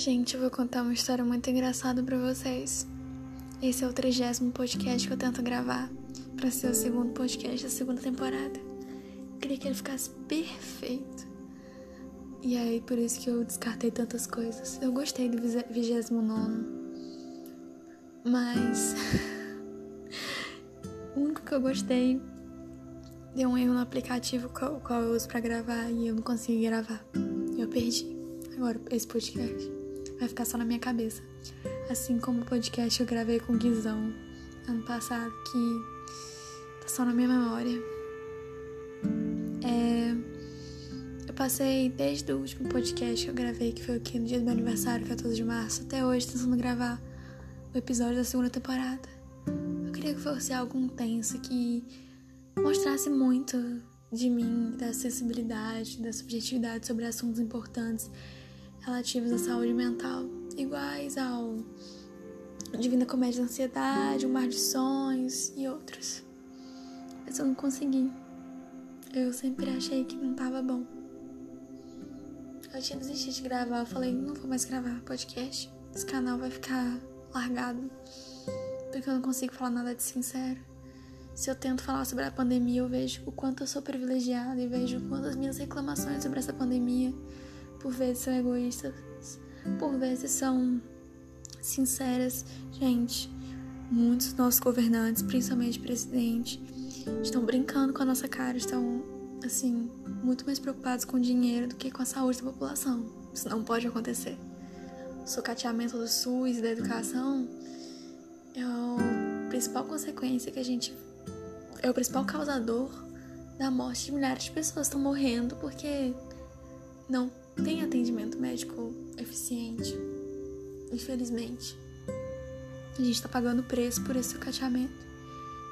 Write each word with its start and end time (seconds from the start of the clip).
gente, 0.00 0.34
eu 0.34 0.40
vou 0.40 0.50
contar 0.50 0.80
uma 0.80 0.94
história 0.94 1.22
muito 1.22 1.50
engraçada 1.50 2.02
para 2.02 2.16
vocês. 2.16 2.88
Esse 3.60 3.84
é 3.84 3.86
o 3.86 3.92
trigésimo 3.92 4.50
podcast 4.50 5.06
que 5.06 5.12
eu 5.12 5.18
tento 5.18 5.42
gravar 5.42 5.90
para 6.38 6.50
ser 6.50 6.70
o 6.70 6.74
segundo 6.74 7.12
podcast 7.12 7.62
da 7.62 7.68
segunda 7.68 8.00
temporada. 8.00 8.58
Eu 9.34 9.38
queria 9.38 9.58
que 9.58 9.68
ele 9.68 9.74
ficasse 9.74 10.08
perfeito. 10.26 11.28
E 12.40 12.56
aí, 12.56 12.80
por 12.80 12.96
isso 12.96 13.20
que 13.20 13.28
eu 13.28 13.44
descartei 13.44 13.90
tantas 13.90 14.26
coisas. 14.26 14.80
Eu 14.80 14.90
gostei 14.90 15.28
do 15.28 15.36
vigésimo 15.70 16.22
nono. 16.22 16.66
Mas... 18.24 18.94
o 21.14 21.20
único 21.20 21.42
que 21.42 21.52
eu 21.52 21.60
gostei 21.60 22.18
deu 23.36 23.50
um 23.50 23.58
erro 23.58 23.74
no 23.74 23.80
aplicativo 23.80 24.48
qual, 24.48 24.80
qual 24.80 25.02
eu 25.02 25.14
uso 25.14 25.28
pra 25.28 25.40
gravar 25.40 25.90
e 25.90 26.08
eu 26.08 26.14
não 26.14 26.22
consegui 26.22 26.62
gravar. 26.62 27.04
Eu 27.58 27.68
perdi. 27.68 28.16
Agora, 28.56 28.80
esse 28.90 29.06
podcast 29.06 29.79
vai 30.20 30.28
ficar 30.28 30.44
só 30.44 30.58
na 30.58 30.64
minha 30.64 30.78
cabeça. 30.78 31.22
Assim 31.88 32.18
como 32.18 32.42
o 32.42 32.44
podcast 32.44 32.98
que 32.98 33.02
eu 33.02 33.06
gravei 33.06 33.40
com 33.40 33.54
o 33.54 33.56
Guizão 33.56 34.12
ano 34.68 34.82
passado, 34.82 35.32
que 35.50 36.82
tá 36.82 36.88
só 36.88 37.04
na 37.04 37.12
minha 37.12 37.26
memória. 37.26 37.82
É, 39.64 40.14
eu 41.26 41.34
passei 41.34 41.88
desde 41.88 42.32
o 42.32 42.38
último 42.38 42.68
podcast 42.68 43.24
que 43.24 43.30
eu 43.30 43.34
gravei, 43.34 43.72
que 43.72 43.82
foi 43.82 43.96
aqui 43.96 44.18
no 44.18 44.26
dia 44.26 44.38
do 44.38 44.44
meu 44.44 44.52
aniversário, 44.52 45.06
14 45.06 45.34
de 45.34 45.44
março, 45.44 45.82
até 45.82 46.04
hoje 46.04 46.28
tentando 46.28 46.56
gravar 46.56 47.00
o 47.74 47.78
episódio 47.78 48.16
da 48.16 48.24
segunda 48.24 48.50
temporada. 48.50 49.08
Eu 49.86 49.92
queria 49.92 50.14
que 50.14 50.20
fosse 50.20 50.52
algo 50.52 50.78
intenso, 50.78 51.40
que 51.40 51.82
mostrasse 52.56 53.08
muito 53.08 53.56
de 54.12 54.28
mim, 54.28 54.76
da 54.76 54.92
sensibilidade, 54.92 55.98
da 56.02 56.12
subjetividade 56.12 56.86
sobre 56.86 57.06
assuntos 57.06 57.40
importantes 57.40 58.10
relativos 58.80 59.32
à 59.32 59.38
saúde 59.38 59.74
mental, 59.74 60.24
iguais 60.56 61.16
ao 61.18 61.56
Divina 62.78 63.04
Comédia 63.04 63.40
da 63.40 63.44
Ansiedade, 63.44 64.26
O 64.26 64.28
Mar 64.28 64.48
de 64.48 64.58
Sonhos 64.58 65.52
e 65.56 65.68
outros. 65.68 66.22
Mas 67.24 67.38
eu 67.38 67.46
não 67.46 67.54
consegui. 67.54 68.10
Eu 69.12 69.32
sempre 69.32 69.68
achei 69.70 70.04
que 70.04 70.16
não 70.16 70.34
tava 70.34 70.62
bom. 70.62 70.84
Eu 72.72 72.80
tinha 72.80 72.98
desistido 72.98 73.34
de 73.34 73.42
gravar, 73.42 73.80
eu 73.80 73.86
falei, 73.86 74.12
não 74.12 74.34
vou 74.34 74.48
mais 74.48 74.64
gravar 74.64 75.00
podcast. 75.04 75.70
Esse 75.94 76.06
canal 76.06 76.38
vai 76.38 76.50
ficar 76.50 76.98
largado. 77.34 77.90
Porque 78.92 79.08
eu 79.08 79.14
não 79.14 79.22
consigo 79.22 79.52
falar 79.52 79.70
nada 79.70 79.94
de 79.94 80.02
sincero. 80.02 80.60
Se 81.34 81.50
eu 81.50 81.54
tento 81.54 81.82
falar 81.82 82.04
sobre 82.04 82.24
a 82.24 82.30
pandemia, 82.30 82.80
eu 82.80 82.88
vejo 82.88 83.22
o 83.26 83.32
quanto 83.32 83.62
eu 83.62 83.66
sou 83.66 83.82
privilegiada 83.82 84.60
e 84.60 84.66
vejo 84.66 84.98
o 84.98 85.08
quanto 85.08 85.26
as 85.26 85.36
minhas 85.36 85.58
reclamações 85.58 86.22
sobre 86.22 86.38
essa 86.38 86.52
pandemia 86.52 87.12
por 87.80 87.92
vezes 87.92 88.18
são 88.18 88.34
egoístas, 88.34 88.94
por 89.78 89.98
vezes 89.98 90.30
são 90.30 90.80
sinceras. 91.60 92.44
Gente, 92.72 93.30
muitos 93.90 94.32
nossos 94.34 94.60
governantes, 94.60 95.22
principalmente 95.22 95.78
o 95.78 95.82
presidente, 95.82 96.62
estão 97.22 97.44
brincando 97.44 97.92
com 97.92 98.02
a 98.02 98.06
nossa 98.06 98.28
cara, 98.28 98.56
estão, 98.56 99.02
assim, 99.44 99.90
muito 100.22 100.44
mais 100.46 100.58
preocupados 100.58 101.04
com 101.04 101.16
o 101.16 101.20
dinheiro 101.20 101.68
do 101.68 101.74
que 101.74 101.90
com 101.90 102.02
a 102.02 102.04
saúde 102.04 102.38
da 102.38 102.44
população. 102.44 103.04
Isso 103.32 103.48
não 103.48 103.64
pode 103.64 103.86
acontecer. 103.86 104.36
O 105.24 105.26
socateamento 105.26 105.96
do 105.96 106.08
SUS 106.08 106.58
e 106.58 106.62
da 106.62 106.70
educação 106.70 107.48
é 108.54 108.62
a 108.62 109.48
principal 109.48 109.84
consequência 109.84 110.52
que 110.52 110.58
a 110.58 110.64
gente. 110.64 110.94
É 111.82 111.90
o 111.90 111.94
principal 111.94 112.24
causador 112.24 112.90
da 113.58 113.70
morte 113.70 114.06
de 114.06 114.12
milhares 114.12 114.44
de 114.44 114.50
pessoas 114.50 114.86
estão 114.86 115.00
morrendo 115.00 115.56
porque 115.56 116.14
não 117.08 117.30
tem 117.56 117.82
atendimento 117.82 118.38
médico 118.38 118.92
eficiente. 119.18 119.94
Infelizmente. 120.92 121.76
A 122.98 123.02
gente 123.02 123.22
tá 123.22 123.28
pagando 123.28 123.62
preço 123.62 124.02
por 124.04 124.16
esse 124.16 124.36
cateamento. 124.36 124.92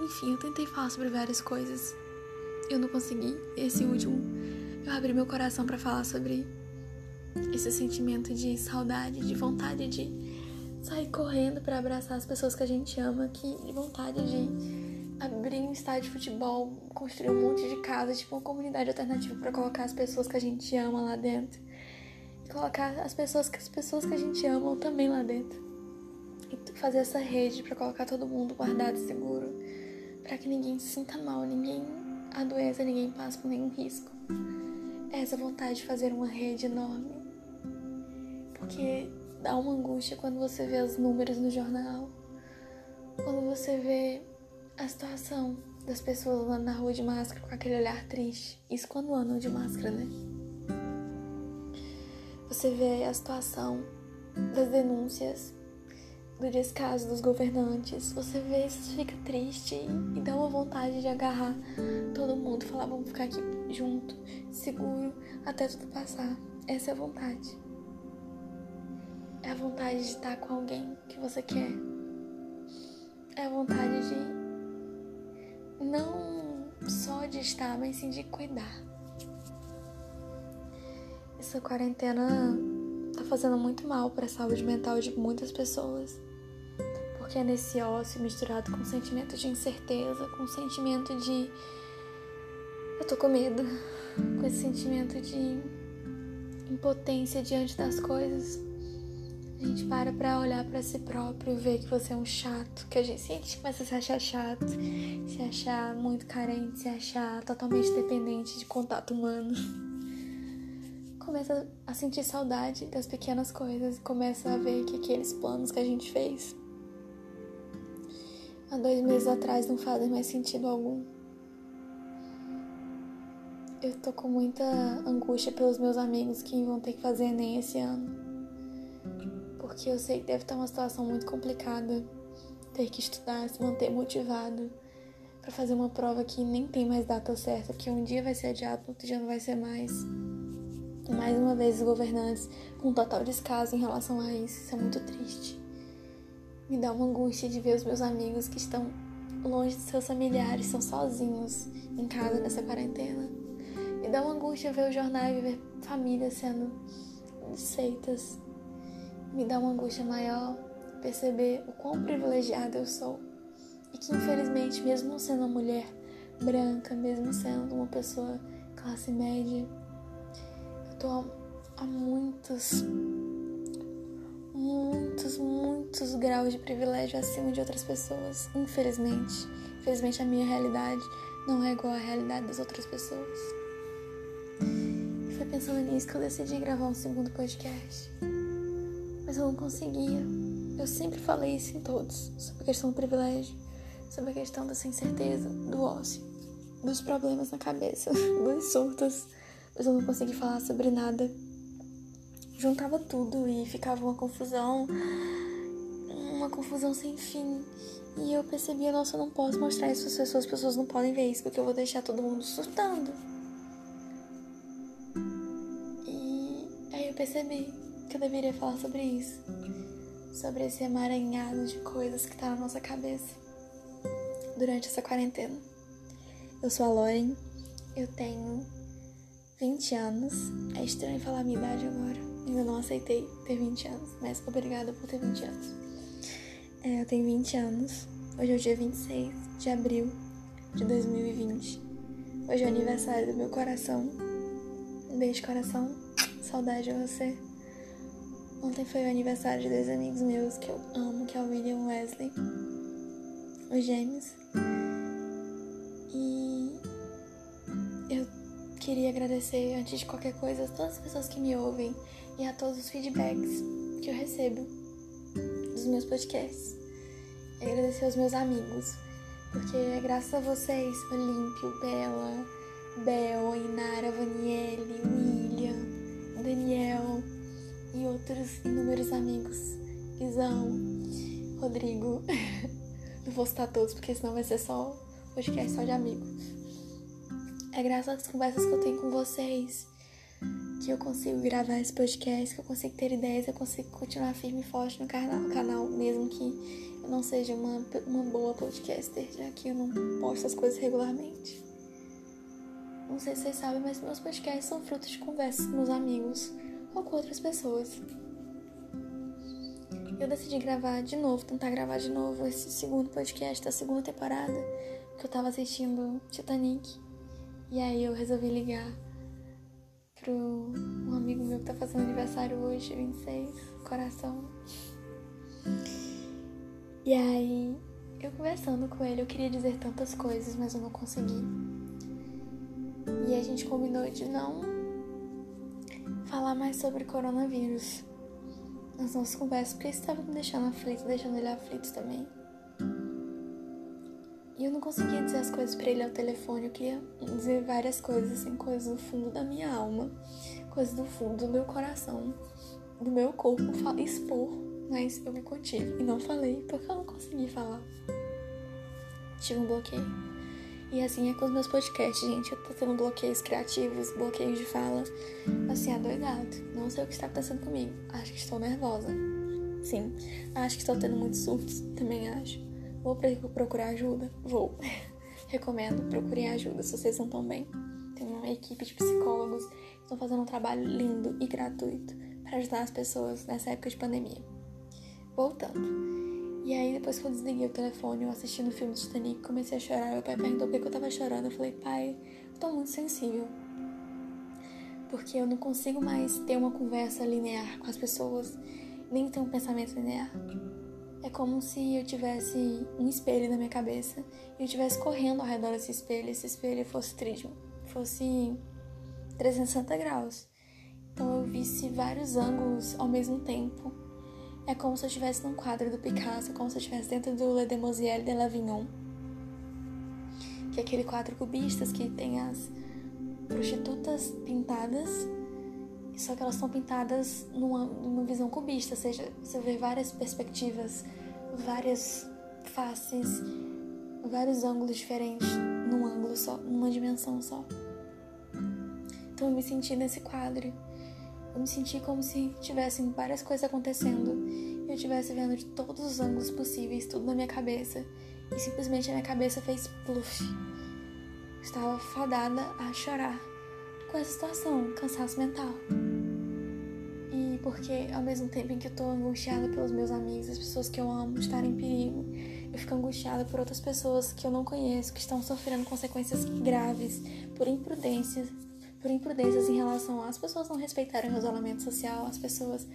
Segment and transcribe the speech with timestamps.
[0.00, 1.94] Enfim, eu tentei falar sobre várias coisas.
[2.70, 3.36] Eu não consegui.
[3.56, 4.20] Esse último,
[4.86, 6.47] eu abri meu coração para falar sobre
[7.53, 10.08] esse sentimento de saudade, de vontade de
[10.82, 15.60] sair correndo para abraçar as pessoas que a gente ama, que de vontade de abrir
[15.60, 19.84] um estádio de futebol, construir um monte de casa, tipo uma comunidade alternativa para colocar
[19.84, 21.60] as pessoas que a gente ama lá dentro
[22.48, 25.66] colocar as pessoas que as pessoas que a gente ama também lá dentro.
[26.50, 29.54] E fazer essa rede para colocar todo mundo guardado seguro,
[30.22, 31.84] para que ninguém se sinta mal, ninguém
[32.34, 34.10] adoeça, ninguém passe por nenhum risco.
[35.10, 37.10] É essa vontade de fazer uma rede enorme.
[38.54, 39.10] Porque
[39.42, 42.10] dá uma angústia quando você vê os números no jornal,
[43.16, 44.22] quando você vê
[44.76, 48.62] a situação das pessoas lá na rua de máscara com aquele olhar triste.
[48.70, 50.38] Isso quando andam de máscara, né?
[52.58, 53.84] Você vê a situação
[54.52, 55.54] das denúncias,
[56.41, 58.12] do descaso dos governantes.
[58.12, 59.76] Você vê isso, fica triste
[60.16, 61.54] e dá uma vontade de agarrar
[62.12, 63.38] todo mundo, falar vamos ficar aqui
[63.70, 64.16] junto,
[64.50, 65.14] seguro,
[65.47, 66.36] até tudo passar.
[66.66, 67.56] Essa é a vontade.
[69.44, 71.70] É a vontade de estar com alguém que você quer.
[73.36, 74.16] É a vontade de
[75.84, 78.97] não só de estar, mas sim de cuidar.
[81.48, 82.59] Essa quarentena
[83.16, 86.20] tá fazendo muito mal para a saúde mental de muitas pessoas.
[87.16, 91.50] Porque é nesse ócio misturado com sentimento de incerteza, com sentimento de
[93.00, 93.62] eu tô com medo,
[94.38, 95.59] com esse sentimento de
[96.70, 98.60] impotência diante das coisas.
[99.59, 102.98] A gente para pra olhar para si próprio, ver que você é um chato, que
[102.98, 104.66] a gente, a gente começa a se achar chato,
[105.26, 109.88] se achar muito carente, se achar totalmente dependente de contato humano
[111.28, 115.78] começa a sentir saudade das pequenas coisas e começa a ver que aqueles planos que
[115.78, 116.56] a gente fez
[118.71, 121.05] há dois meses atrás não fazem mais sentido algum.
[123.83, 124.65] Eu tô com muita
[125.07, 128.09] angústia pelos meus amigos que vão ter que fazer Enem esse ano.
[129.59, 132.03] Porque eu sei que deve estar uma situação muito complicada
[132.72, 134.71] ter que estudar, se manter motivado
[135.42, 138.47] para fazer uma prova que nem tem mais data certa, que um dia vai ser
[138.47, 139.92] adiado, outro dia não vai ser mais
[141.09, 144.60] mais uma vez os governantes com total descaso em relação a isso.
[144.60, 145.60] Isso é muito triste.
[146.69, 148.87] Me dá uma angústia de ver os meus amigos que estão
[149.43, 151.66] longe de seus familiares, estão sozinhos
[151.97, 153.28] em casa nessa quarentena.
[154.01, 156.71] Me dá uma angústia ver o jornal e ver famílias sendo
[157.51, 158.39] desfeitas.
[159.33, 160.57] Me dá uma angústia maior
[161.01, 163.19] perceber o quão privilegiada eu sou.
[163.93, 165.87] E que infelizmente, mesmo sendo uma mulher
[166.43, 168.39] branca, mesmo sendo uma pessoa
[168.77, 169.66] classe média,
[170.98, 171.24] tô
[171.77, 172.84] há muitos
[174.53, 179.47] muitos, muitos graus de privilégio acima de outras pessoas, infelizmente.
[179.80, 181.03] Infelizmente a minha realidade
[181.47, 183.39] não é igual à realidade das outras pessoas.
[184.60, 188.10] E foi pensando nisso que eu decidi gravar um segundo podcast.
[189.24, 190.27] Mas eu não conseguia.
[190.78, 193.54] Eu sempre falei isso em todos, sobre a questão do privilégio,
[194.10, 196.22] sobre a questão dessa incerteza, do ócio,
[196.83, 198.12] dos problemas na cabeça,
[198.45, 199.27] dos surtos.
[199.78, 201.30] Mas eu não consegui falar sobre nada
[202.59, 204.86] juntava tudo e ficava uma confusão,
[206.34, 207.65] uma confusão sem fim.
[208.19, 211.15] E eu percebia, nossa, eu não posso mostrar isso às pessoas, as pessoas não podem
[211.15, 213.13] ver isso, porque eu vou deixar todo mundo surtando.
[216.09, 217.72] E aí eu percebi
[218.10, 219.39] que eu deveria falar sobre isso.
[220.34, 223.34] Sobre esse emaranhado de coisas que tá na nossa cabeça
[224.57, 225.57] durante essa quarentena.
[226.60, 227.36] Eu sou a Lauren,
[227.97, 228.66] eu tenho
[229.59, 230.34] 20 anos.
[230.77, 232.19] É estranho falar a minha idade agora.
[232.47, 235.75] Ainda não aceitei ter 20 anos, mas obrigada por ter 20 anos.
[236.84, 238.07] É, eu tenho 20 anos.
[238.39, 240.13] Hoje é o dia 26 de abril
[240.75, 241.81] de 2020.
[242.49, 244.09] Hoje é o aniversário do meu coração.
[245.10, 245.91] Um beijo, coração.
[246.41, 247.37] Saudade de você.
[248.63, 251.87] Ontem foi o aniversário de dois amigos meus que eu amo, que é o William
[251.87, 252.33] Wesley.
[253.71, 254.33] Os gêmeos.
[259.09, 261.95] Queria agradecer, antes de qualquer coisa, a todas as pessoas que me ouvem
[262.38, 263.62] e a todos os feedbacks
[264.02, 264.66] que eu recebo
[265.73, 266.76] dos meus podcasts.
[267.61, 268.95] E agradecer aos meus amigos,
[269.50, 272.47] porque é graças a vocês, Olímpio, Bela,
[273.05, 277.23] Bel, Inara, Vaniele, William, Daniel
[277.95, 279.57] e outros inúmeros amigos,
[280.21, 280.71] Isão,
[281.61, 282.23] Rodrigo.
[283.25, 284.95] Não vou citar todos, porque senão vai ser só
[285.35, 286.58] podcast só de amigos.
[287.78, 289.87] É graças às conversas que eu tenho com vocês
[290.85, 294.62] que eu consigo gravar esse podcast, que eu consigo ter ideias, eu consigo continuar firme
[294.62, 299.49] e forte no canal, canal mesmo que eu não seja uma, uma boa podcaster, já
[299.52, 301.62] que eu não posto as coisas regularmente.
[303.09, 306.50] Não sei se vocês sabem, mas meus podcasts são frutos de conversas com meus amigos
[306.92, 308.02] ou com outras pessoas.
[310.19, 314.64] Eu decidi gravar de novo, tentar gravar de novo esse segundo podcast da segunda temporada,
[315.16, 317.07] que eu tava assistindo Titanic.
[317.70, 318.90] E aí eu resolvi ligar
[320.20, 323.50] pro um amigo meu que tá fazendo aniversário hoje, 26,
[323.87, 324.44] coração.
[327.04, 327.76] E aí,
[328.20, 331.44] eu conversando com ele, eu queria dizer tantas coisas, mas eu não consegui.
[333.28, 334.62] E a gente combinou de não
[336.26, 338.04] falar mais sobre coronavírus
[338.99, 342.26] nas nossas conversas, porque isso estava me deixando aflito, deixando ele aflito também.
[344.59, 346.66] E eu não conseguia dizer as coisas para ele ao telefone.
[346.66, 350.11] Eu queria dizer várias coisas, assim, coisas do fundo da minha alma,
[350.71, 352.35] coisas do fundo do meu coração,
[353.00, 353.62] do meu corpo,
[353.97, 354.50] expor.
[354.90, 357.81] Mas eu me contive e não falei porque eu não consegui falar.
[359.40, 360.05] Tive um bloqueio.
[360.90, 362.50] E assim é com os meus podcasts, gente.
[362.50, 365.05] Eu tô tendo bloqueios criativos, bloqueios de fala.
[365.71, 366.49] Assim, adoidado.
[366.75, 367.93] Não sei o que está acontecendo comigo.
[368.09, 369.09] Acho que estou nervosa.
[369.83, 370.12] Sim.
[370.55, 371.81] Acho que estou tendo muitos surtos.
[371.95, 372.67] Também acho.
[373.09, 374.31] Vou procurar ajuda?
[374.45, 374.76] Vou.
[375.49, 377.66] Recomendo, procurem ajuda se vocês não estão bem.
[378.14, 382.83] Tem uma equipe de psicólogos que estão fazendo um trabalho lindo e gratuito para ajudar
[382.83, 384.45] as pessoas nessa época de pandemia.
[385.35, 385.81] Voltando.
[386.67, 389.81] E aí, depois que eu desliguei o telefone, eu assisti no filme Titanic, comecei a
[389.81, 390.12] chorar.
[390.12, 391.47] Meu pai perguntou por que eu tava chorando.
[391.47, 392.15] Eu falei, pai,
[392.53, 393.49] eu tô muito sensível.
[395.09, 398.59] Porque eu não consigo mais ter uma conversa linear com as pessoas,
[399.11, 400.31] nem ter um pensamento linear.
[401.23, 404.21] É como se eu tivesse um espelho na minha cabeça
[404.59, 406.31] e eu estivesse correndo ao redor desse espelho.
[406.31, 407.53] Esse espelho fosse trídimo,
[407.87, 408.57] fosse
[409.37, 410.49] 360 graus.
[411.13, 413.93] Então eu visse vários ângulos ao mesmo tempo.
[414.67, 417.59] É como se eu estivesse num quadro do Picasso, como se eu estivesse dentro do
[417.59, 418.85] Le Demoiselle de Lavignon,
[420.73, 422.71] que é aquele quadro cubistas que tem as
[423.49, 425.27] prostitutas pintadas
[426.19, 431.05] só que elas são pintadas numa, numa visão cubista, ou seja, você vê várias perspectivas,
[431.65, 432.29] várias
[432.65, 433.41] faces,
[434.29, 435.49] vários ângulos diferentes
[435.89, 437.65] num ângulo só, numa dimensão só.
[439.33, 440.73] Então eu me senti nesse quadro.
[441.55, 446.05] Eu me senti como se tivessem várias coisas acontecendo e eu estivesse vendo de todos
[446.05, 448.05] os ângulos possíveis, tudo na minha cabeça.
[448.55, 450.43] E simplesmente a minha cabeça fez pluff.
[451.63, 453.48] Estava fadada a chorar
[454.11, 455.75] com essa situação, cansaço mental.
[457.62, 460.99] Porque ao mesmo tempo em que eu tô angustiada pelos meus amigos, as pessoas que
[460.99, 462.25] eu amo estarem em perigo,
[462.73, 467.21] eu fico angustiada por outras pessoas que eu não conheço, que estão sofrendo consequências graves
[467.57, 468.49] por imprudências,
[469.03, 472.87] por imprudências em relação às pessoas não respeitarem o isolamento social, as pessoas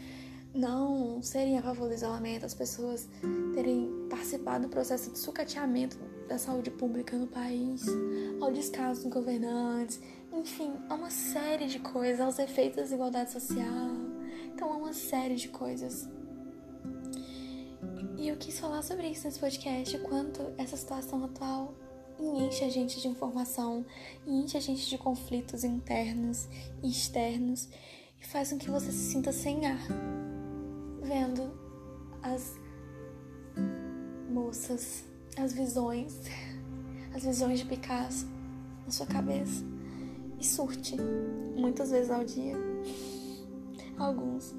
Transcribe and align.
não 0.56 1.22
serem 1.22 1.58
a 1.58 1.62
favor 1.62 1.88
do 1.88 1.94
isolamento, 1.94 2.46
as 2.46 2.54
pessoas 2.54 3.08
terem 3.54 4.08
participado 4.10 4.64
do 4.64 4.70
processo 4.70 5.12
de 5.12 5.20
sucateamento 5.20 5.98
da 6.28 6.38
saúde 6.40 6.72
pública 6.72 7.16
no 7.18 7.28
país, 7.28 7.84
ao 8.42 8.52
descaso 8.52 9.04
dos 9.04 9.14
governantes, 9.14 10.00
enfim, 10.34 10.74
há 10.90 10.96
uma 10.96 11.12
série 11.12 11.68
de 11.68 11.80
coisas, 11.80 12.20
aos 12.20 12.40
efeitos 12.40 12.78
da 12.78 12.84
desigualdade 12.84 13.32
social. 13.32 13.92
Então, 14.46 14.72
há 14.72 14.78
uma 14.78 14.94
série 14.94 15.36
de 15.36 15.48
coisas. 15.48 16.10
E 18.18 18.28
eu 18.28 18.38
quis 18.38 18.60
falar 18.60 18.82
sobre 18.82 19.08
isso 19.10 19.26
nesse 19.26 19.40
podcast, 19.40 19.98
quanto 20.00 20.54
essa 20.58 20.76
situação 20.76 21.24
atual 21.24 21.76
enche 22.20 22.64
a 22.64 22.70
gente 22.70 23.02
de 23.02 23.08
informação, 23.08 23.86
enche 24.26 24.56
a 24.56 24.60
gente 24.60 24.90
de 24.90 24.98
conflitos 24.98 25.64
internos 25.64 26.48
e 26.82 26.90
externos 26.90 27.68
e 28.22 28.26
faz 28.26 28.52
com 28.52 28.58
que 28.58 28.70
você 28.70 28.92
se 28.92 29.12
sinta 29.12 29.32
sem 29.32 29.66
ar, 29.66 29.82
vendo 31.02 31.52
as 32.22 32.56
moças, 34.30 35.04
as 35.38 35.52
visões, 35.52 36.22
as 37.14 37.24
visões 37.24 37.60
de 37.60 37.66
Picasso 37.66 38.26
na 38.86 38.92
sua 38.92 39.08
cabeça 39.08 39.73
e 40.44 40.46
surte 40.46 40.98
muitas 41.56 41.90
vezes 41.90 42.12
ao 42.12 42.24
dia. 42.26 42.56
Alguns. 43.98 44.54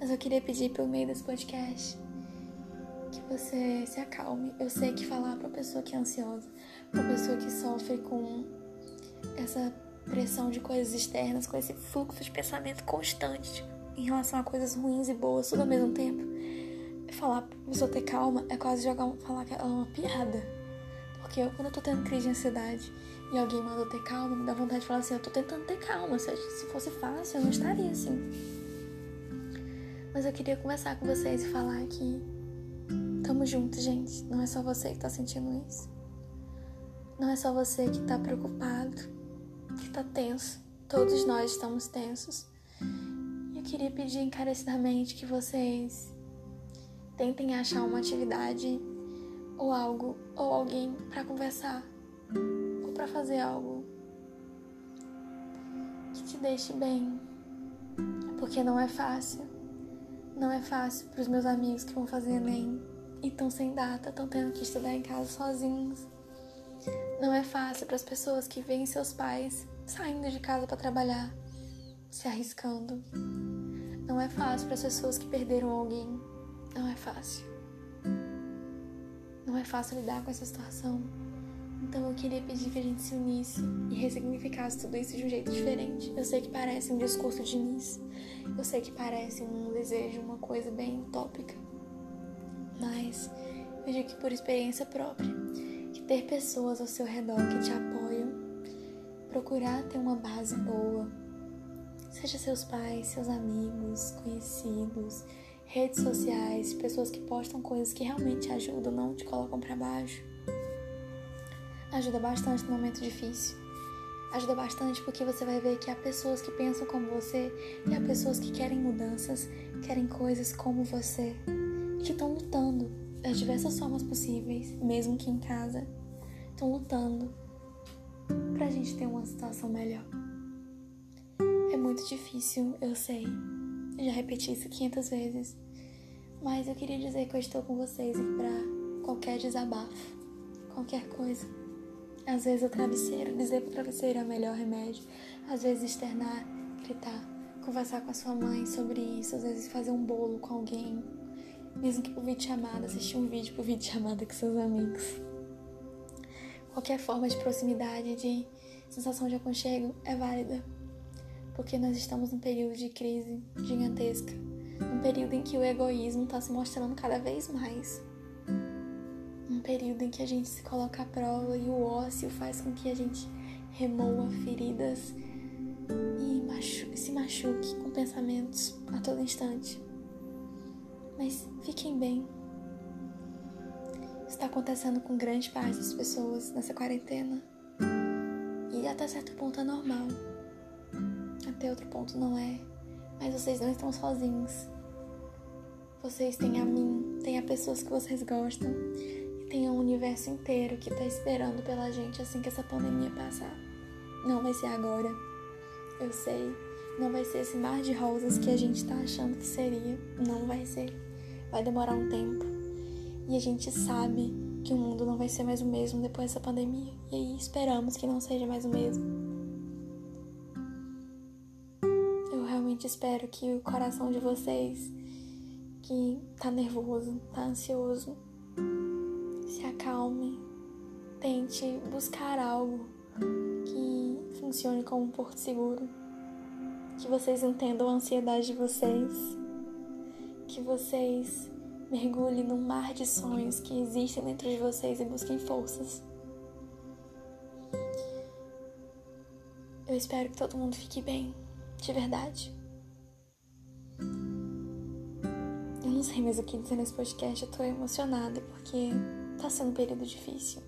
Mas 0.00 0.10
eu 0.10 0.16
queria 0.16 0.40
pedir 0.40 0.70
pelo 0.70 0.88
meio 0.88 1.06
desse 1.06 1.22
podcast 1.22 1.98
que 3.12 3.20
você 3.28 3.84
se 3.86 4.00
acalme. 4.00 4.54
Eu 4.58 4.70
sei 4.70 4.94
que 4.94 5.04
falar 5.04 5.36
para 5.36 5.50
pessoa 5.50 5.82
que 5.82 5.94
é 5.94 5.98
ansiosa, 5.98 6.48
para 6.90 7.02
pessoa 7.02 7.36
que 7.36 7.50
sofre 7.50 7.98
com 7.98 8.46
essa 9.36 9.70
pressão 10.06 10.48
de 10.48 10.60
coisas 10.60 10.94
externas, 10.94 11.46
com 11.46 11.58
esse 11.58 11.74
fluxo 11.74 12.24
de 12.24 12.30
pensamento 12.30 12.82
constante 12.84 13.62
em 13.98 14.04
relação 14.04 14.38
a 14.38 14.42
coisas 14.42 14.74
ruins 14.74 15.08
e 15.08 15.14
boas, 15.14 15.50
tudo 15.50 15.60
ao 15.60 15.66
mesmo 15.66 15.92
tempo. 15.92 16.22
Falar 17.12 17.42
pra 17.42 17.58
pessoa 17.66 17.90
ter 17.90 18.02
calma 18.02 18.46
é 18.48 18.56
quase 18.56 18.84
jogar, 18.84 19.12
falar 19.18 19.44
que 19.44 19.52
ela 19.52 19.64
é 19.64 19.66
uma 19.66 19.86
piada. 19.86 20.42
Porque 21.20 21.40
eu, 21.40 21.50
quando 21.50 21.66
eu 21.66 21.72
tô 21.72 21.82
tendo 21.82 22.04
crise 22.04 22.22
de 22.22 22.30
ansiedade 22.30 22.92
e 23.32 23.38
alguém 23.38 23.62
manda 23.62 23.84
ter 23.86 24.02
calma, 24.02 24.36
me 24.36 24.46
dá 24.46 24.54
vontade 24.54 24.80
de 24.80 24.86
falar 24.86 25.00
assim: 25.00 25.14
eu 25.14 25.20
tô 25.20 25.30
tentando 25.30 25.64
ter 25.64 25.78
calma. 25.78 26.18
Se, 26.18 26.34
se 26.36 26.66
fosse 26.66 26.90
fácil, 26.90 27.38
eu 27.38 27.44
não 27.44 27.50
estaria 27.50 27.90
assim. 27.90 28.30
Mas 30.12 30.24
eu 30.24 30.32
queria 30.32 30.56
conversar 30.56 30.98
com 30.98 31.06
vocês 31.06 31.44
e 31.44 31.48
falar 31.48 31.84
que 31.86 32.38
Tamo 33.28 33.44
junto, 33.44 33.78
gente. 33.78 34.24
Não 34.24 34.40
é 34.40 34.46
só 34.46 34.62
você 34.62 34.92
que 34.92 34.98
tá 34.98 35.10
sentindo 35.10 35.62
isso. 35.68 35.86
Não 37.20 37.28
é 37.28 37.36
só 37.36 37.52
você 37.52 37.86
que 37.90 38.00
tá 38.00 38.18
preocupado, 38.18 38.96
que 39.78 39.90
tá 39.90 40.02
tenso. 40.02 40.64
Todos 40.88 41.26
nós 41.26 41.52
estamos 41.52 41.88
tensos. 41.88 42.46
E 43.52 43.58
eu 43.58 43.62
queria 43.62 43.90
pedir 43.90 44.20
encarecidamente 44.20 45.14
que 45.14 45.26
vocês 45.26 46.10
tentem 47.18 47.54
achar 47.54 47.82
uma 47.82 47.98
atividade 47.98 48.80
ou 49.58 49.72
algo 49.72 50.16
ou 50.34 50.50
alguém 50.50 50.94
para 51.10 51.22
conversar 51.22 51.84
para 52.98 53.06
fazer 53.06 53.38
algo 53.38 53.84
que 56.12 56.24
te 56.24 56.36
deixe 56.38 56.72
bem, 56.72 57.20
porque 58.40 58.64
não 58.64 58.78
é 58.78 58.88
fácil. 58.88 59.46
Não 60.36 60.50
é 60.50 60.60
fácil 60.60 61.06
para 61.10 61.20
os 61.20 61.28
meus 61.28 61.46
amigos 61.46 61.84
que 61.84 61.92
vão 61.92 62.08
fazer 62.08 62.32
ENEM 62.32 62.82
e 63.22 63.28
estão 63.28 63.50
sem 63.50 63.72
data, 63.72 64.08
estão 64.08 64.26
tendo 64.26 64.52
que 64.52 64.64
estudar 64.64 64.92
em 64.92 65.02
casa 65.02 65.26
sozinhos. 65.30 66.08
Não 67.20 67.32
é 67.32 67.44
fácil 67.44 67.86
para 67.86 67.94
as 67.94 68.02
pessoas 68.02 68.48
que 68.48 68.60
veem 68.62 68.84
seus 68.84 69.12
pais 69.12 69.64
saindo 69.86 70.28
de 70.28 70.40
casa 70.40 70.66
para 70.66 70.76
trabalhar, 70.76 71.32
se 72.10 72.26
arriscando. 72.26 73.00
Não 74.08 74.20
é 74.20 74.28
fácil 74.28 74.66
para 74.66 74.74
as 74.74 74.82
pessoas 74.82 75.18
que 75.18 75.28
perderam 75.28 75.70
alguém. 75.70 76.20
Não 76.74 76.88
é 76.88 76.96
fácil. 76.96 77.46
Não 79.46 79.56
é 79.56 79.64
fácil 79.64 80.00
lidar 80.00 80.24
com 80.24 80.32
essa 80.32 80.44
situação. 80.44 81.27
Então 81.82 82.08
eu 82.08 82.14
queria 82.14 82.40
pedir 82.42 82.70
que 82.70 82.78
a 82.78 82.82
gente 82.82 83.00
se 83.00 83.14
unisse 83.14 83.60
e 83.90 83.94
ressignificasse 83.94 84.78
tudo 84.78 84.96
isso 84.96 85.16
de 85.16 85.24
um 85.24 85.28
jeito 85.28 85.50
diferente. 85.50 86.12
Eu 86.16 86.24
sei 86.24 86.40
que 86.40 86.48
parece 86.48 86.92
um 86.92 86.98
discurso 86.98 87.42
de 87.42 87.56
início, 87.56 88.02
eu 88.56 88.64
sei 88.64 88.80
que 88.80 88.90
parece 88.90 89.42
um 89.42 89.72
desejo, 89.72 90.20
uma 90.20 90.38
coisa 90.38 90.70
bem 90.70 91.00
utópica, 91.00 91.54
mas 92.80 93.30
eu 93.86 93.92
digo 93.92 94.08
que 94.08 94.16
por 94.16 94.32
experiência 94.32 94.84
própria, 94.84 95.28
que 95.92 96.02
ter 96.02 96.26
pessoas 96.26 96.80
ao 96.80 96.86
seu 96.86 97.06
redor 97.06 97.36
que 97.48 97.60
te 97.60 97.70
apoiam, 97.70 98.28
procurar 99.28 99.82
ter 99.84 99.98
uma 99.98 100.16
base 100.16 100.56
boa, 100.56 101.08
seja 102.10 102.38
seus 102.38 102.64
pais, 102.64 103.06
seus 103.06 103.28
amigos, 103.28 104.12
conhecidos, 104.22 105.24
redes 105.64 106.02
sociais, 106.02 106.74
pessoas 106.74 107.10
que 107.10 107.20
postam 107.20 107.60
coisas 107.62 107.92
que 107.92 108.04
realmente 108.04 108.48
te 108.48 108.52
ajudam, 108.52 108.92
não 108.92 109.14
te 109.14 109.24
colocam 109.24 109.60
para 109.60 109.76
baixo. 109.76 110.27
Ajuda 111.92 112.18
bastante 112.18 112.64
no 112.64 112.72
momento 112.72 113.00
difícil. 113.00 113.56
Ajuda 114.32 114.54
bastante 114.54 115.00
porque 115.02 115.24
você 115.24 115.44
vai 115.44 115.58
ver 115.58 115.78
que 115.78 115.90
há 115.90 115.96
pessoas 115.96 116.42
que 116.42 116.50
pensam 116.50 116.86
como 116.86 117.08
você 117.08 117.50
e 117.88 117.94
há 117.94 118.00
pessoas 118.00 118.38
que 118.38 118.52
querem 118.52 118.78
mudanças, 118.78 119.48
querem 119.86 120.06
coisas 120.06 120.52
como 120.52 120.84
você 120.84 121.34
que 122.02 122.12
estão 122.12 122.34
lutando 122.34 122.90
das 123.22 123.38
diversas 123.38 123.78
formas 123.78 124.02
possíveis, 124.02 124.70
mesmo 124.82 125.16
que 125.16 125.30
em 125.30 125.38
casa, 125.38 125.86
estão 126.50 126.70
lutando 126.70 127.34
pra 128.54 128.70
gente 128.70 128.94
ter 128.94 129.06
uma 129.06 129.24
situação 129.24 129.70
melhor. 129.70 130.04
É 131.72 131.76
muito 131.76 132.06
difícil, 132.06 132.76
eu 132.82 132.94
sei. 132.94 133.24
Eu 133.98 134.04
já 134.04 134.12
repeti 134.12 134.52
isso 134.52 134.68
500 134.68 135.08
vezes. 135.08 135.56
Mas 136.42 136.68
eu 136.68 136.74
queria 136.74 136.98
dizer 136.98 137.26
que 137.26 137.34
eu 137.34 137.40
estou 137.40 137.62
com 137.62 137.76
vocês 137.76 138.16
e 138.16 138.22
pra 138.36 138.50
qualquer 139.04 139.38
desabafo, 139.38 140.16
qualquer 140.74 141.08
coisa. 141.08 141.46
Às 142.28 142.44
vezes 142.44 142.62
o 142.62 142.68
travesseiro, 142.68 143.34
dizer 143.38 143.62
pro 143.62 143.70
travesseiro 143.70 144.18
é 144.18 144.22
o 144.22 144.26
melhor 144.26 144.54
remédio. 144.54 145.02
Às 145.48 145.62
vezes 145.62 145.84
externar, 145.84 146.44
gritar, 146.84 147.26
conversar 147.64 148.02
com 148.02 148.10
a 148.10 148.14
sua 148.14 148.34
mãe 148.34 148.66
sobre 148.66 149.00
isso. 149.00 149.34
Às 149.34 149.44
vezes 149.44 149.68
fazer 149.68 149.90
um 149.90 150.04
bolo 150.04 150.38
com 150.38 150.52
alguém, 150.52 151.02
mesmo 151.76 152.02
que 152.02 152.10
por 152.10 152.22
vídeo 152.22 152.42
chamada, 152.42 152.84
assistir 152.84 153.16
um 153.16 153.26
vídeo 153.26 153.54
por 153.54 153.64
vídeo 153.64 153.90
chamada 153.90 154.26
com 154.26 154.32
seus 154.34 154.58
amigos. 154.58 155.02
Qualquer 156.74 156.98
forma 156.98 157.26
de 157.30 157.36
proximidade, 157.38 158.14
de 158.16 158.46
sensação 158.90 159.26
de 159.26 159.36
aconchego 159.36 159.94
é 160.04 160.14
válida, 160.14 160.62
porque 161.56 161.78
nós 161.78 161.96
estamos 161.96 162.30
num 162.30 162.38
período 162.38 162.76
de 162.76 162.90
crise 162.90 163.42
gigantesca, 163.56 164.34
um 164.94 165.00
período 165.00 165.32
em 165.32 165.42
que 165.42 165.56
o 165.56 165.64
egoísmo 165.64 166.24
está 166.24 166.42
se 166.42 166.52
mostrando 166.52 166.94
cada 166.94 167.18
vez 167.18 167.48
mais, 167.48 168.02
um 169.58 169.60
período 169.60 170.02
em 170.02 170.10
que 170.10 170.22
a 170.22 170.26
gente 170.26 170.48
se 170.48 170.62
coloca 170.62 171.02
à 171.02 171.04
prova 171.04 171.56
e 171.56 171.68
o 171.68 171.82
ócio 171.82 172.30
faz 172.30 172.60
com 172.60 172.72
que 172.72 172.88
a 172.88 172.94
gente 172.94 173.28
remoa 173.72 174.30
feridas 174.44 175.12
e 176.20 176.46
machu 176.46 176.96
se 176.96 177.10
machuque 177.10 177.74
com 177.82 177.90
pensamentos 177.90 178.78
a 178.92 179.00
todo 179.00 179.20
instante. 179.20 179.82
Mas 181.18 181.44
fiquem 181.64 181.98
bem. 181.98 182.24
Está 184.28 184.46
acontecendo 184.46 185.00
com 185.00 185.16
grande 185.16 185.50
parte 185.50 185.76
das 185.76 185.92
pessoas 185.92 186.52
nessa 186.52 186.72
quarentena. 186.72 187.42
E 188.72 188.86
até 188.86 189.08
certo 189.08 189.32
ponto 189.32 189.58
é 189.58 189.64
normal. 189.64 190.06
Até 191.48 191.70
outro 191.70 191.86
ponto 191.88 192.16
não 192.16 192.38
é. 192.38 192.60
Mas 193.18 193.34
vocês 193.34 193.60
não 193.60 193.72
estão 193.72 193.92
sozinhos. 193.92 194.68
Vocês 196.00 196.36
têm 196.36 196.60
a 196.60 196.64
mim, 196.64 197.18
têm 197.24 197.38
a 197.38 197.42
pessoas 197.42 197.82
que 197.82 197.90
vocês 197.90 198.22
gostam 198.22 198.70
tem 199.48 199.68
o 199.68 199.72
um 199.72 199.78
universo 199.78 200.30
inteiro 200.30 200.76
que 200.76 200.90
está 200.90 201.04
esperando 201.04 201.62
pela 201.62 201.90
gente 201.90 202.20
assim 202.20 202.40
que 202.40 202.48
essa 202.48 202.62
pandemia 202.62 203.10
passar. 203.10 203.56
Não 204.26 204.42
vai 204.42 204.52
ser 204.52 204.66
agora. 204.66 205.10
Eu 206.00 206.12
sei. 206.12 206.54
Não 206.98 207.12
vai 207.12 207.24
ser 207.24 207.38
esse 207.38 207.56
mar 207.56 207.80
de 207.80 207.92
rosas 207.92 208.38
que 208.38 208.50
a 208.50 208.56
gente 208.56 208.84
tá 208.84 208.94
achando 208.94 209.36
que 209.36 209.46
seria. 209.46 209.98
Não 210.18 210.46
vai 210.46 210.66
ser 210.66 210.92
vai 211.50 211.62
demorar 211.62 211.94
um 211.94 212.08
tempo. 212.08 212.44
E 213.28 213.36
a 213.36 213.40
gente 213.40 213.70
sabe 213.70 214.32
que 214.64 214.72
o 214.72 214.76
mundo 214.76 215.04
não 215.04 215.16
vai 215.16 215.28
ser 215.28 215.44
mais 215.44 215.60
o 215.60 215.66
mesmo 215.66 216.00
depois 216.00 216.30
dessa 216.30 216.40
pandemia. 216.40 216.92
E 217.10 217.16
aí 217.16 217.36
esperamos 217.36 217.96
que 217.96 218.06
não 218.06 218.20
seja 218.20 218.46
mais 218.46 218.64
o 218.64 218.68
mesmo. 218.68 219.04
Eu 222.32 222.44
realmente 222.44 222.86
espero 222.86 223.28
que 223.28 223.54
o 223.54 223.60
coração 223.60 224.10
de 224.10 224.18
vocês 224.18 224.90
que 225.82 226.20
tá 226.38 226.50
nervoso, 226.50 227.20
tá 227.32 227.44
ansioso, 227.44 228.16
acalme, 229.88 230.38
tente 231.18 231.64
buscar 231.90 232.38
algo 232.38 232.86
que 233.64 234.38
funcione 234.38 234.82
como 234.82 235.04
um 235.04 235.10
porto 235.10 235.38
seguro, 235.38 235.88
que 236.98 237.08
vocês 237.08 237.42
entendam 237.42 237.88
a 237.88 237.92
ansiedade 237.92 238.48
de 238.48 238.52
vocês 238.52 239.12
que 240.46 240.60
vocês 240.62 241.50
mergulhem 241.90 242.44
num 242.44 242.60
mar 242.60 242.94
de 242.94 243.06
sonhos 243.06 243.60
que 243.60 243.80
existem 243.80 244.24
dentro 244.24 244.48
de 244.48 244.56
vocês 244.56 244.98
e 244.98 245.04
busquem 245.04 245.38
forças. 245.38 246.02
Eu 249.86 249.96
espero 249.96 250.30
que 250.30 250.36
todo 250.36 250.56
mundo 250.56 250.74
fique 250.74 251.02
bem, 251.02 251.34
de 251.80 251.92
verdade. 251.92 252.58
não 255.98 256.04
sei 256.04 256.22
mais 256.22 256.38
o 256.38 256.44
que 256.44 256.56
dizer 256.56 256.76
nesse 256.76 256.92
podcast, 256.92 257.44
eu 257.44 257.50
tô 257.50 257.60
emocionada 257.64 258.40
porque 258.40 258.90
tá 259.38 259.50
sendo 259.50 259.70
um 259.70 259.74
período 259.74 260.04
difícil. 260.04 260.62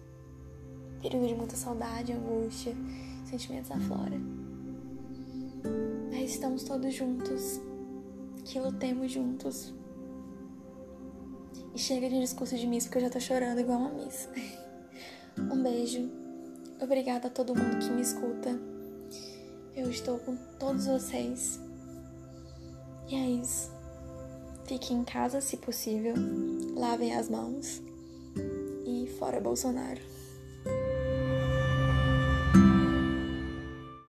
Período 1.02 1.26
de 1.26 1.34
muita 1.34 1.56
saudade, 1.56 2.12
angústia, 2.12 2.74
sentimentos 3.24 3.70
à 3.70 3.78
flora. 3.80 4.18
Mas 6.10 6.30
estamos 6.30 6.62
todos 6.64 6.94
juntos, 6.94 7.60
que 8.44 8.60
lutemos 8.60 9.10
juntos. 9.10 9.74
E 11.74 11.78
chega 11.78 12.08
de 12.08 12.20
discurso 12.20 12.56
de 12.56 12.66
missa 12.66 12.88
porque 12.88 12.98
eu 12.98 13.02
já 13.02 13.10
tô 13.10 13.20
chorando 13.20 13.60
igual 13.60 13.78
uma 13.78 13.92
missa. 13.92 14.28
Um 15.38 15.62
beijo. 15.62 16.10
Obrigada 16.82 17.28
a 17.28 17.30
todo 17.30 17.54
mundo 17.54 17.78
que 17.78 17.88
me 17.90 18.02
escuta. 18.02 18.60
Eu 19.74 19.88
estou 19.88 20.18
com 20.18 20.36
todos 20.58 20.86
vocês. 20.86 21.58
E 23.08 23.14
é 23.14 23.30
isso. 23.40 23.70
Fiquem 24.64 24.98
em 24.98 25.04
casa 25.04 25.40
se 25.40 25.56
possível. 25.56 26.14
Lavem 26.74 27.14
as 27.14 27.30
mãos. 27.30 27.80
E 28.92 29.06
fora 29.06 29.40
Bolsonaro. 29.40 30.09